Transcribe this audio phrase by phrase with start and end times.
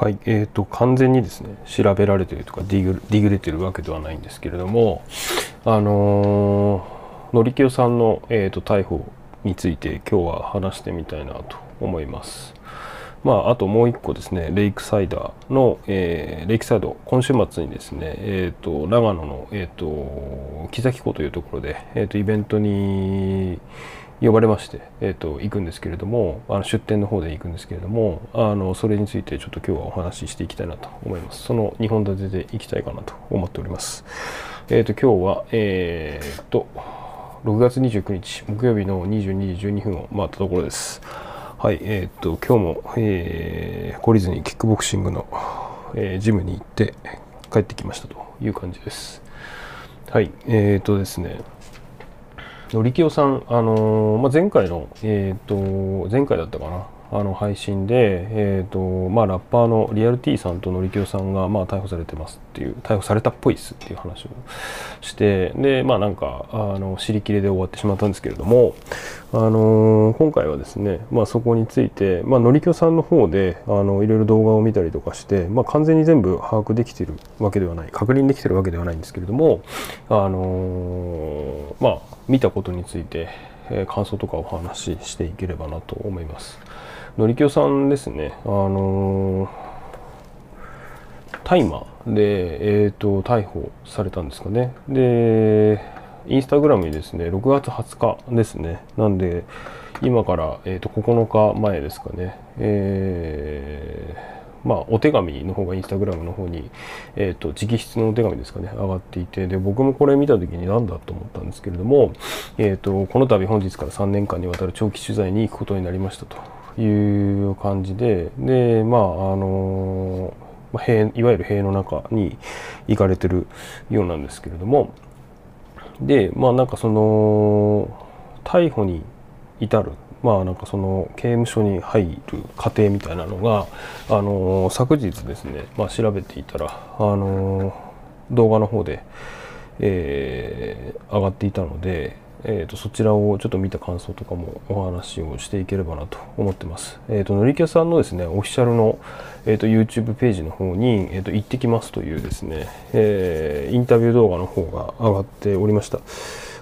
[0.00, 5.04] はい、えーと、完全にですね調べられてるとかディグディグれてるわけではないんですけれども
[5.66, 9.04] あのー、のりきよさんの、えーと、逮捕
[9.44, 12.54] について今日は話してみたいなと思います。
[13.24, 23.60] まあ、あともう一個ですね、レイクサイダーの、えー、レイクサイド、今週末にですね、えっ、ー、と、長野の、えっ、ー、と、木崎湖というところで、えっ、と、イベントに、
[24.20, 31.42] 呼ばれまして、えーと、行くんですけれどもあの出店の方で行くんですけれどもあのそれについてちょっと今日はお話ししていきたいなと思います。
[31.42, 34.04] その2本立てでいきたいかなと思っております。
[34.68, 36.66] えっ、ー、と今日はえっ、ー、と
[37.44, 41.00] 6月29日木曜日の22時12分を回ったところです。
[41.58, 45.26] はいえっ、ー、と今日も、えー、懲りずにキックボクシングの、
[45.94, 46.94] え、ジムに行って
[47.50, 49.22] 帰ってきましたという感じです。
[50.10, 51.40] はいえっ、とですね
[52.72, 64.28] のりきよさん、あのー、まあ、前回の、えっ、ー、と、前回だったかな、あの配信で、えーとまあ、ラッパーのリアル T さんとのりきよさんが、まあ、逮捕されてますっていう逮捕されたっぽいっすっていう話を
[65.00, 68.76] してでまあなんかあの尻切れで終わってしまったんですけれども、
[69.32, 79.62] あのー、今回はですね、まあ、そこについて、まあのりきよさんの方であのいろいろ動画を見たりとかして、まあ、完全に全部把握できてるわけではない確認できてるわけではないんですけれども、
[80.08, 83.28] あのー、まあ、見たことについて、
[83.86, 86.58] 感想とかお話ししていければなと思います。
[87.20, 94.72] のりきよさんですね、あのー、大麻で、えーと、逮捕されたんですかね。
[94.88, 95.82] で、
[96.26, 98.82] インスタグラムにですね、6月20日ですね。
[98.96, 99.44] なんで、
[100.00, 102.36] 今から、えーと、9日前ですかね。
[102.58, 106.70] えー、まあ、お手紙の方がインスタグラムの方に、
[107.16, 112.14] えーと、直筆のお手紙ですかね、上がっていて、で、僕もこれ見た時に何だと思ったんですけれども、
[112.56, 116.59] えーと、この度本日から3年間にわたる長期取材に行くことになりましたと。
[116.80, 120.34] いう感じででまああの
[120.78, 122.36] 塀いわゆる塀の中に
[122.88, 123.46] 行かれてる
[123.90, 124.92] ようなんですけれども
[126.00, 128.08] でまあなんかその
[128.44, 129.02] 逮捕に
[129.60, 133.66] 至るまあなんかその刑務所に入る過程みたいなのが
[134.08, 136.66] あの昨日ですね、まあ、調べていたら
[136.98, 137.74] あの
[138.30, 139.02] 動画の方で、
[139.80, 146.98] えー、上がっていたのでえーと、そちらをちょっと見た感想とかもお話をしていければなと思ってます。
[147.08, 148.98] えっ、ー、と、のりきゃさんのですね、オフィシャルの、
[149.46, 156.00] えーと、YouTube ページの方に、えーと、行ってきますというですね、えー、インタビュー動画の方が上がっておりました。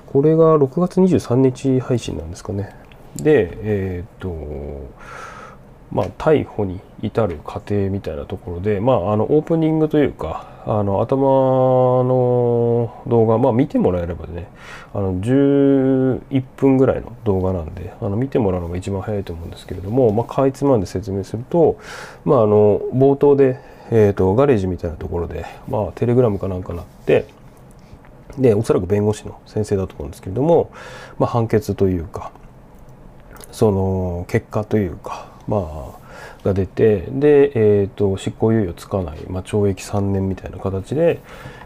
[0.07, 2.75] これが6月23日配信なんですかね。
[3.17, 4.89] で、えっ、ー、と、
[5.91, 11.27] まあ、逮捕に至る過程みたいなところで、まあ、あのオープニングというかあの頭
[12.05, 14.49] の動画、まあ、見てもらえればね
[14.93, 21.79] あの11分ぐらいの動画なんであの見てもらうのが一番早いと思うんですけれども、まあ、かいつまんで説明すると、
[22.25, 23.61] まあ、あの冒頭で、
[23.91, 27.27] えーと、ガレージみたいなところで、まあ、テレグラムかなんかなって
[28.37, 30.71] でおそらく弁護士の先生だと思うんですけれども、
[31.19, 32.31] まあ、判決というか
[33.53, 36.09] その結果というかまあ
[36.45, 41.21] が出てで、えーと、執行猶予つかない、まあ、懲役3年みたいな形で、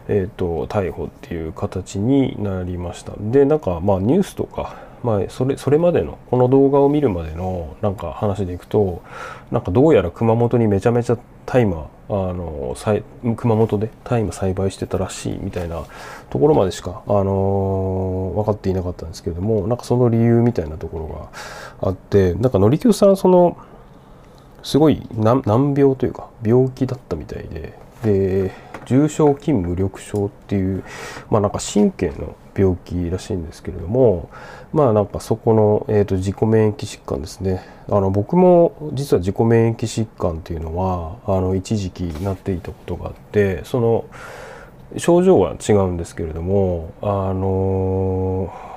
[0.09, 3.12] えーと、逮捕っていう形になりました。
[3.19, 9.03] でなんかまあニュースとか、まあ、それそれまでのこの動画を見るまでのなんか話でいくと
[9.50, 12.76] なんかどうやら熊本にめちゃめちゃ大麻あの
[13.37, 15.82] 熊本で大麻栽培してたらしいみたいな
[16.31, 21.06] ところまでしか、あのー、分かっていなかったんですけれどもなんかその理由みたいなところ
[21.81, 23.56] があってなんかのりきゅうさんその
[24.62, 27.81] すごい難病というか病気だったみたいで。
[28.03, 28.50] で
[28.84, 30.84] 重症筋無力症っていう
[31.31, 34.28] まあなんか神経の病気らしいんですけれども
[34.73, 37.62] まあなんかそこの、えーと、自己免疫疾患ですね。
[37.89, 44.05] あの僕も実は自己免疫疾患っていうのはあの一時期なっていたことがあってその
[44.97, 48.72] 症状は違うんですけれどもあのー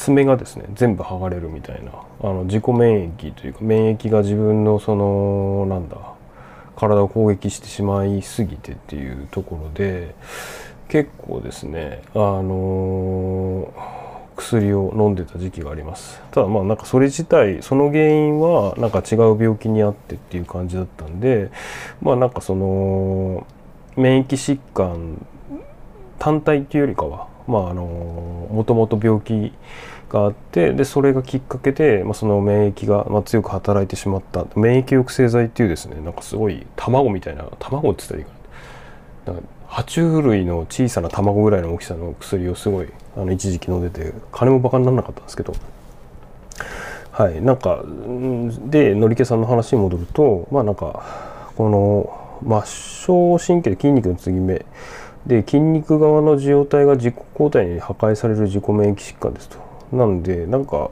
[0.00, 1.92] 爪がですね全部剥がれるみたいな
[2.22, 5.98] あの自己免疫というか免疫が自分のそのなんだ
[6.74, 10.14] 体を攻撃してしまいすぎてっていうところで
[10.88, 13.70] 結構ですねあの
[14.36, 16.18] 薬を飲んでた時期があります。
[16.30, 21.50] ただまあなんかそれ自体その原因はなんか違う病気にあってっていう感じだったんで
[22.00, 23.46] まあなんかその
[23.96, 25.26] 免疫疾患
[26.18, 27.82] 単体っていうよりかはまああの
[28.50, 29.52] もともと病気
[30.08, 34.46] があってでそれがきっかけで、まあ、その免疫が、まあ、強く働いてしまった。
[34.56, 38.32] 免疫抑制剤っていうですねなんかすごい卵みたいな卵って言ったらいいか
[39.26, 39.32] な。
[39.34, 45.52] なんか爬虫類の小さな卵ぐらいの大きさの薬をすごいあの一時期飲んでて金もバカにならなかったんですけど。
[47.12, 47.84] はいなんか
[48.70, 51.02] でのりけさんの話に戻るとまあなんか
[51.56, 54.64] この末梢神経筋肉の継ぎ目
[55.26, 59.58] で筋肉側の受容体が自己抗体に破壊される自己免疫疾患ですと。
[59.92, 60.90] なんでなんか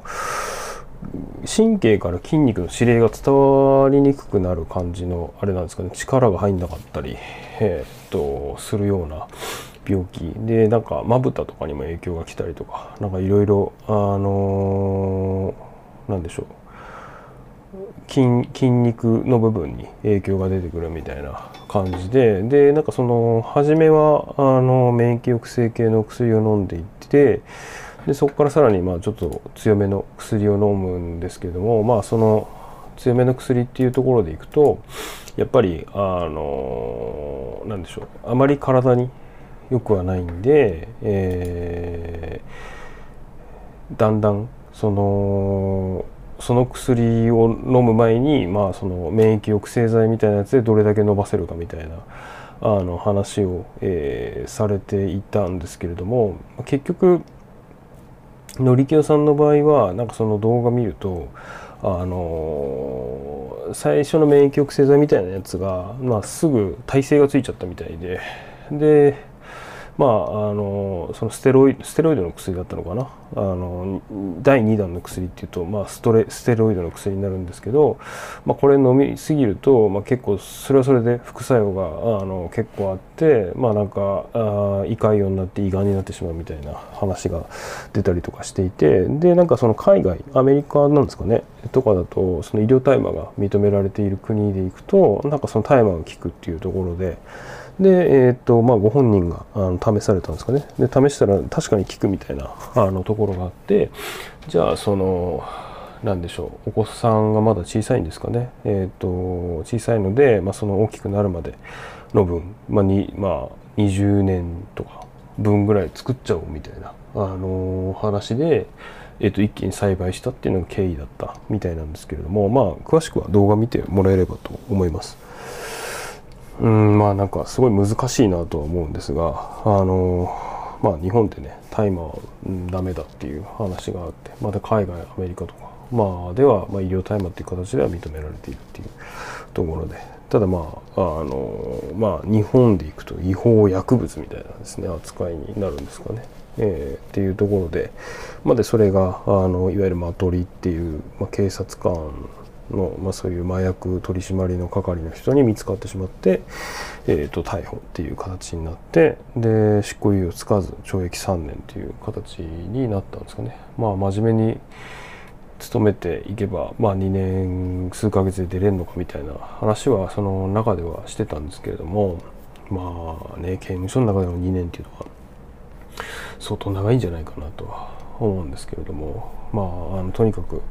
[1.47, 5.91] 神経から筋肉の指令が伝わりにくくなる感じのあれなんですかね。
[5.93, 7.17] 力が入んなかったり、
[7.61, 9.29] えー、っとするような
[9.89, 10.33] 病気。
[10.37, 16.47] でなんかまぶたとかにも影響が来たりとかなんかいろいろあのー、なんでしょう。
[18.09, 27.43] 筋筋肉の部分に影響が出てくるみたいな感じででなんかその初めはあの免疫抑制系の薬を飲んでいって
[28.07, 32.49] でそこからさらにまあちょっと強めの薬を飲むんですけどもまあその
[32.97, 34.83] 強めの薬っていうところでいくと
[35.37, 39.11] やっぱりあのなんでしょうあまり体に
[39.71, 46.05] 良くはないんで、えー、だんだんその
[46.41, 51.97] その薬を飲む前に、まあ、その免疫抑制剤みたいなやつでどれだけ伸ばせるかみたいな
[52.61, 57.23] あの話を、えー、されていたんですけれども結局
[58.59, 61.29] のりきよさんの場合はなんかその動画見ると
[61.83, 68.21] あの最初の免疫抑制剤みたいなやつが、まあ、すぐ耐性がついちゃったみたいで
[68.73, 69.28] で
[69.99, 73.09] まあ、あのそのステロイステロイドの薬だったのかな？
[73.37, 74.01] あの
[74.41, 77.99] 第2弾の薬っていうと、まあ、ストレステロイドの薬になるんですけど、
[78.47, 87.47] まあ、これ飲みすぎると、まあ、結構それはそれで副作用があの結構あってまあなんかあ胃潰瘍になって胃がんになってしまうみたいな話が
[87.93, 91.43] 出たりとかしていてでなんかその海外アメリカなんですかね？
[91.73, 97.19] とかだとその医療大麻が認められている国でいくとなんかその大麻が効くっていうところで。
[97.81, 100.67] で、えー、と、まあ、ご本人があの試されたんですかね。
[100.79, 103.91] で、試したら確かに効くみたいなあのところがあって、
[104.49, 105.45] じゃあ、その、
[106.03, 108.51] なんでしょう、お子さんがまだ小さいんですかね。
[108.65, 111.55] えー、っと、小さいので、まあ、その大きくなるまで
[112.15, 115.07] の分、まあ、に、まあ、20年とか
[115.39, 118.67] 分ぐらい作っちゃおうみたいな、あの話で、
[119.21, 125.19] えー、と一気に栽培したっていうのが経緯だったみたいなんですけれどもまあ詳しくは動画見てもらえればと思います。
[126.61, 130.29] うんまあなんかすごい難しいなとは思うんですがあの
[130.83, 132.15] まあ日本でね大麻は、
[132.47, 138.89] うん、ダメだっていう話があってまた海外アメリカとかまあでは、まあ、医療大麻っていう形では認められているっていう
[139.55, 139.97] ところで
[140.29, 146.25] ただまああのまあ日本でいくと違法薬物みたいなですね扱いになるんですかね。
[146.61, 147.93] えー、っていうところで,、
[148.45, 151.95] まあ、でそれがあのいわゆるマトリっていう、まあ、警察官
[152.71, 156.43] の、まあ、そういう麻薬取締りの係の人に見つかってしまって、
[157.07, 163.57] えー、と逮捕っていう形になってで執行猶予つかず懲役3年っていう形になったんですかね。
[163.77, 164.61] まあ真面目に
[165.59, 172.21] 勤めていけば、まあ、2年数ヶ月で出れるのかみたいな話はその中ではしてたんですけれども
[172.71, 175.07] まあね刑務所の中での2年っていうのは
[176.39, 179.63] 相当長いんじゃないかなとは思うんですけれどもま
[179.97, 180.63] ああのとにかく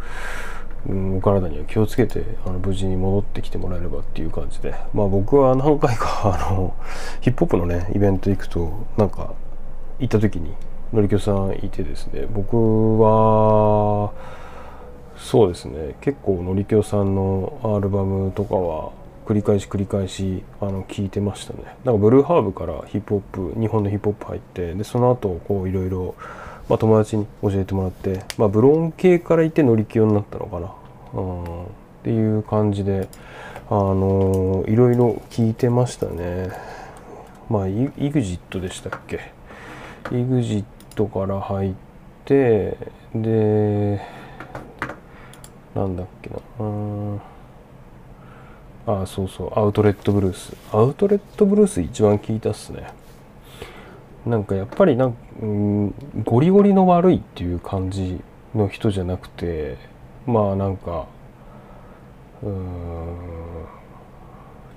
[0.87, 6.73] うん、お体には気をつけてあの無事に戻ってきてもらえればっていう感じで、まあ、僕は何回か あの
[7.21, 9.33] ヒップホップのねイベント行くとなんか
[9.99, 10.53] 行った時に
[10.93, 14.11] のりきょさんいてですね僕は
[15.17, 18.91] そうですね結構のりきょさんのアルバムとかは
[19.27, 21.59] 繰り返し繰り返しあの聞いてましたね。
[21.83, 26.15] なんかブルーハーブからヒップホップ日本のヒップホップ入ってでその後こういろいろ
[26.69, 30.73] まあ、友達に教えてもらって、まあ、ブロン系からいて乗り気になったのかな、
[31.13, 31.67] うん、っ
[32.03, 33.07] ていう感じで、
[33.69, 36.49] あのー、いろいろ聞いてましたね。
[37.49, 39.31] まあ、イグジットでしたっけ？
[40.11, 40.63] イグジッ
[40.95, 41.73] トから入っ
[42.25, 42.77] て、
[43.15, 44.01] で、
[45.73, 46.37] なんだっけな。
[46.59, 47.21] うん
[48.89, 50.55] あそうそう、アウトレットブルース。
[50.71, 52.87] アウトレットブルース一番聞いたっすね。
[54.27, 55.93] なんかやっぱりなんうん
[56.23, 58.21] ゴリゴリの悪いっていう感じ
[58.53, 59.77] の人じゃなくて
[60.25, 61.05] まあなんか
[62.43, 63.37] うん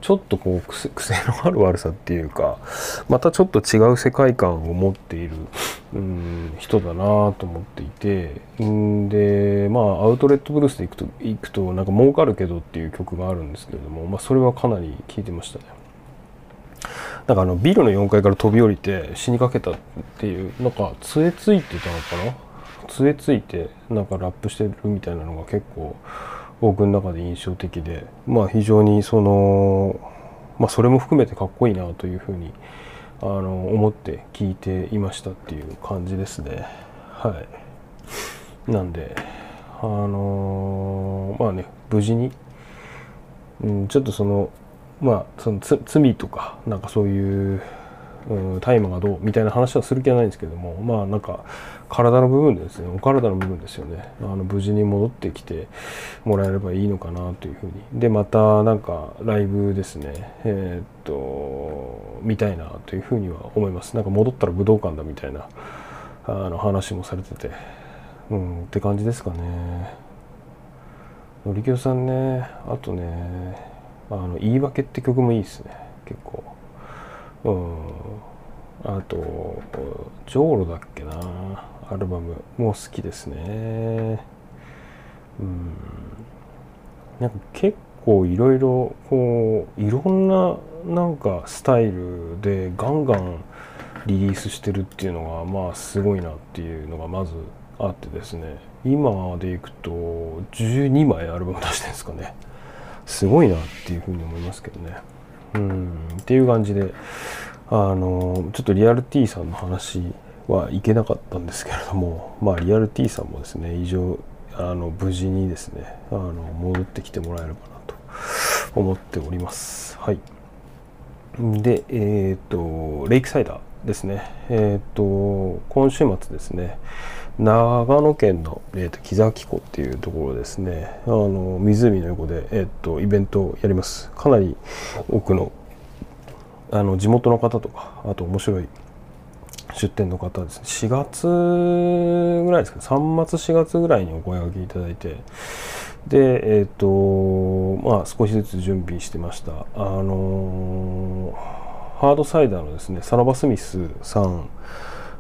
[0.01, 2.59] ちょっとこう癖 癖のある悪さっていうか
[3.09, 5.37] またちょっと違う世界観を持っている
[5.95, 15.80] うん人だなと思っていてんでまあアウトレットブルースで行くと行くとなんか儲かるけどっていう曲があるんですけれども、まあ、それはかなり聴いてましたね。
[17.31, 19.75] なんかあのビルの4階から飛び降りて死にかけたっ
[20.19, 22.35] ていうなんか杖ついてたのかな？
[22.89, 25.95] 杖ついてなんかラップしてるみたいなのが結構
[26.61, 30.01] 僕の中で印象的でまあ非常にその
[30.59, 32.53] まあそれも含めてかっこいいなというふうに
[33.23, 36.67] あの思って聞いていましたっていう感じですね。
[37.13, 37.41] は
[38.67, 38.73] い。
[38.73, 39.15] なんで
[39.81, 42.33] あのまあね無事に、
[43.63, 44.51] うん、ちょっとその
[45.01, 47.63] まあその罪とかなんかそういう
[48.61, 51.45] 大麻がどうみたいな話はする気はないんですけどもまあなんか
[51.89, 52.89] 体の部分ですね。
[52.89, 54.13] お体の部分ですよね。
[54.21, 55.67] あの無事に戻ってきて
[56.25, 57.73] もらえればいいのかなというふうに。
[57.93, 60.33] でまたなんかライブですね。
[60.45, 63.95] えー、っと見たいなというふうには思います。
[63.95, 65.49] なんか戻ったら武道館だみたいな
[66.27, 67.51] あの話もされてて。
[68.31, 69.93] うんって感じですかね。
[71.45, 72.49] のりきよさんね。
[72.69, 73.70] あとね
[74.11, 75.77] あの言い訳って曲もいいですね。
[76.05, 76.43] 結構。
[77.45, 78.97] うん。
[78.97, 79.17] あと
[80.27, 81.71] ジョーロだっけな。
[81.91, 84.25] アルバムも好きですね。
[85.41, 85.73] うん。
[87.21, 93.45] なんか結構いろいろこういろんななんかスタイルでガンガン
[94.07, 97.35] リリースしてるっていうのがまあすごいなっていうのがまず
[97.79, 98.57] あってですね。
[98.85, 99.91] 今でいくと
[100.53, 102.35] 12枚アルバム出してるんですかね。
[103.11, 104.97] すごいなっていうふうに思いますけどね。
[105.55, 105.91] うん。
[106.21, 106.95] っていう感じで
[107.69, 110.03] あのちょっとリアル T さんの話
[110.49, 114.19] はいけなかったんですけれどもまあリアル T さんもですね以上
[114.55, 117.95] あの無事にですねあの戻ってきてもらえればなと
[118.75, 119.99] 思っております。
[119.99, 120.19] はい。
[121.39, 124.23] でえっ、ー、とレイクサイダーですね。
[124.49, 126.79] えっ、ー、と今週末ですね
[127.41, 131.01] 長野県の、えーと、木崎湖っていうところですね。
[131.07, 134.11] あの湖の横で、えーと、イベントをやります。
[134.11, 134.57] かなり
[135.09, 135.51] 多くの
[136.71, 138.69] あの地元の方とかあと面白い
[139.75, 140.65] 出店の方ですね。
[140.65, 141.27] 4月
[142.45, 145.17] ぐらいですか3月4月ぐらいにお声がけいただいて。
[146.07, 149.53] でえっ、ー、とまあ少しずつ準備してました。
[149.75, 151.33] あの
[152.01, 154.51] ハードサイダーのですねサラバスミスさん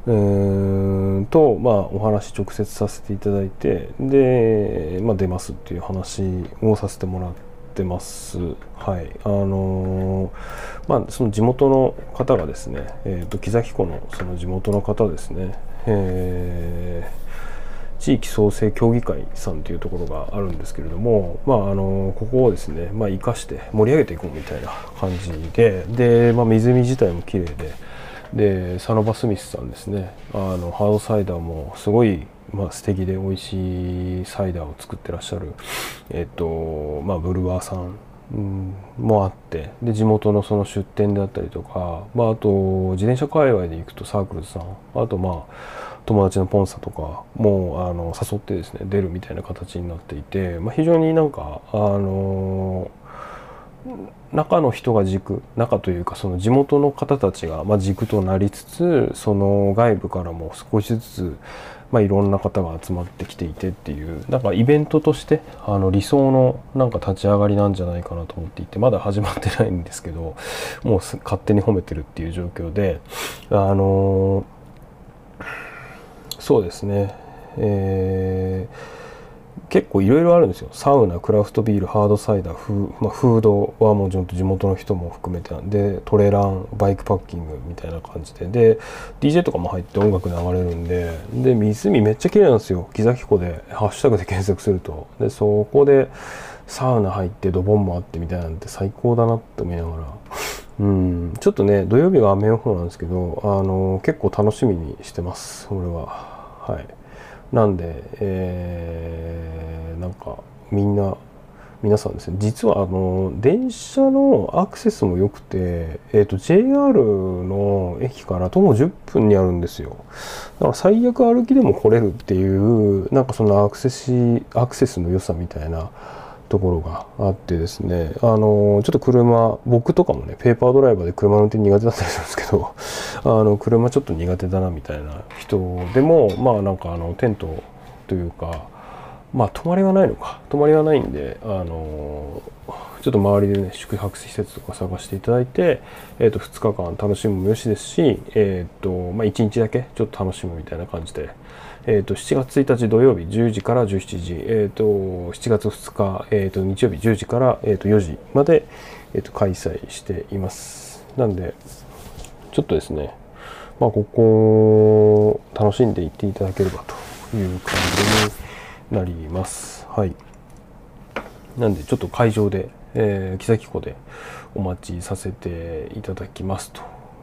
[0.06, 6.22] うんと、まあ、お話直接させていただいてで、まあ、出ますっていう話
[6.62, 7.32] をさせてもらっ
[7.74, 8.38] てます。
[8.76, 10.32] はい、あの、
[10.88, 27.90] まあ、その地元の方がですね、えーと、木崎湖のその地元の方ですね、えー、地域創生協議会さんというところがあるんですけれども、まあ、あのここをですね、まあ、生かして盛り上げていこうみたいな感じでで、まあ、湖自体も綺麗で。
[28.34, 30.14] でサノバ・スミスさんですね。
[30.32, 35.52] あのハードサイダーもすごい、まあ、素敵で美味しいサイダーを作ってらっしゃる、
[36.10, 37.96] えっとまあ、ブルワーさん
[38.98, 52.90] もあってで地元のその出店であったりとか、まあ、あと自転車界隈で行くとサークルズさんあとまあ友達のポンサとかもあの誘ってですね出るみたいな形になっていて、まあ、非常になんかあの
[54.32, 61.36] 中の人が軸中というかその地元の方たちがま軸となりつつその外部からも少しずつ
[61.90, 70.36] まあ、いろんな方が集まってきていてっていうなんかイベントとしてあの理想のなんか立ち上がりなんじゃないかなと思っていてまだ始まってないんですけど
[70.84, 73.00] もう勝手に褒めてるっていう状況で
[73.50, 74.44] あの
[76.38, 77.14] そうですね。
[77.58, 78.99] えー
[79.70, 80.68] 結構いろいろあるんですよ。
[80.72, 88.46] サウナクラフトビールハードサイダーフ,、まあ、フードはもうちろん地元の人も含めてなんでトレランバイクパッキングみたいな感じで。
[88.46, 88.78] で
[89.20, 92.88] DJ とかも入って音楽流れるんでで湖めっちゃ綺麗なんですよ。
[92.92, 95.06] 木崎湖でハッシュタグで検索すると。
[95.20, 96.08] でそこで
[96.66, 100.06] サウナ入ってドボンもあってみたいなんて最高だなって思いながら。
[100.80, 101.34] うん。
[101.38, 106.06] ちょっとね土曜日は雨予報なんですけどあの結構楽しみにしてます俺は。
[106.60, 106.99] はい。
[107.52, 110.38] なんで、えー、なんか
[110.70, 111.16] みんな
[111.82, 112.36] 皆さんですね。
[112.38, 116.92] 実はあの電車のアクセスも良くて、えーと、JR
[117.44, 119.96] の駅から徒歩10分にあるんですよ。
[120.58, 124.12] だから最悪歩きでも来れるっていうなんかそのアクセス
[124.54, 125.90] アクセスの良さみたいな
[126.50, 132.74] ところがあってですねあのちょっと車僕とかもねペーパードライバーで車の運転苦手だったりするんですけど
[133.40, 135.58] あの車ちょっと苦手だなみたいな人
[135.94, 137.62] でもまあなんかあのテント
[138.08, 138.64] というか
[139.32, 140.40] まあ泊まりはないのか。
[140.48, 142.42] 泊まりはないんであの
[143.00, 145.80] ちょっと周りでね宿泊施設とか探していただいて、
[146.18, 151.30] えー、と2日間楽しむもよしですし、えーとまあ、1日だけちょっと楽しむみたいな感じで
[151.86, 158.66] えーと、7月1日土曜日10時から17時、えーと、7月2日、えーと、日曜日10時から、えー、と4時まで、
[159.14, 161.04] えー、と開催しています。
[161.16, 161.54] なんで
[162.52, 163.14] ちょっとですね
[163.80, 166.84] まあここ楽しんでいっていただければ
[167.30, 167.74] という感
[168.90, 169.86] じになります。
[169.88, 170.14] はい。
[171.56, 173.96] なんでちょっと会場で、えー、木崎湖で
[174.54, 176.82] お待ちさせていただきますと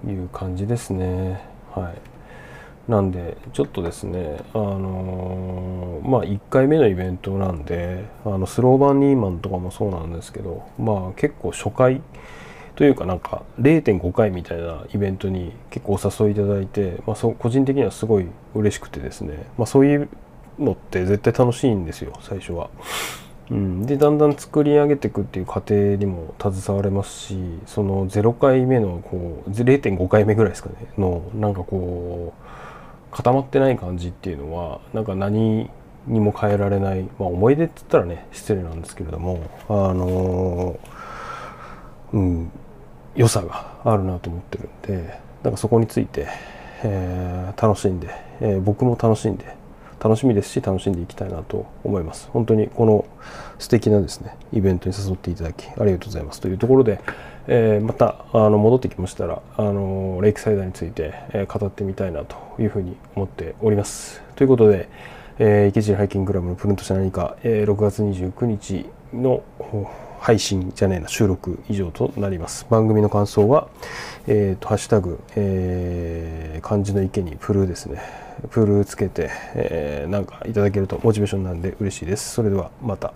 [0.09, 1.41] いう感じですね。
[1.73, 2.16] はい。
[2.87, 12.01] なんでちょっとですねあのー、まあ1回目のイベントなんであのスローバンニーマンとかもそうなんですけどまあ結構初回
[12.77, 20.07] というかなんか0.5回みたいなイベントに結構お誘いいただいて、まあ、そう個人的にはすごい嬉しくてですね、まあ、そういう
[20.59, 22.69] のって絶対楽しいんですよ最初は。
[23.49, 32.66] うん、でだんだん作り上げていくっていう過程にも携われますしその0回目のこう0.5回目ぐらいですかねのなんかこう
[33.17, 35.71] 固まってない感じっていうのはなんか何
[36.05, 42.51] にも変えられない、まあ、思い出って言ったらね失礼なんですけれどもあのー、うん
[43.15, 46.27] 良さがあるなと思ってるんでなんかそこについて、
[46.83, 48.09] えー、楽しんで、
[48.39, 49.55] えー、僕も楽しんで
[49.99, 52.29] 楽しみですし楽しんでいきたいなと思います。
[52.31, 53.03] 本当にこの
[53.57, 57.01] 素敵なですねイベントに誘っていただきありがとうございますというところで、
[57.47, 64.21] えー、またあの戻ってきましたらあのレイクサイダーについて、え語ってみたいなというふうに思っております。
[64.35, 64.89] ということで
[65.39, 69.43] えー、池尻ハイキングクラブのプルントして何か、えー、6月29日の
[70.19, 72.65] 配信じゃねえな収録以上となります。
[72.69, 73.67] 番組の感想は、
[74.25, 78.01] えーと、ハッシュタグ、えー、漢字の池にプルですね。
[78.49, 82.33] プルつけて、えー、なんかいただけるとモチベーションなんで嬉しいです。
[82.33, 83.13] それではまた。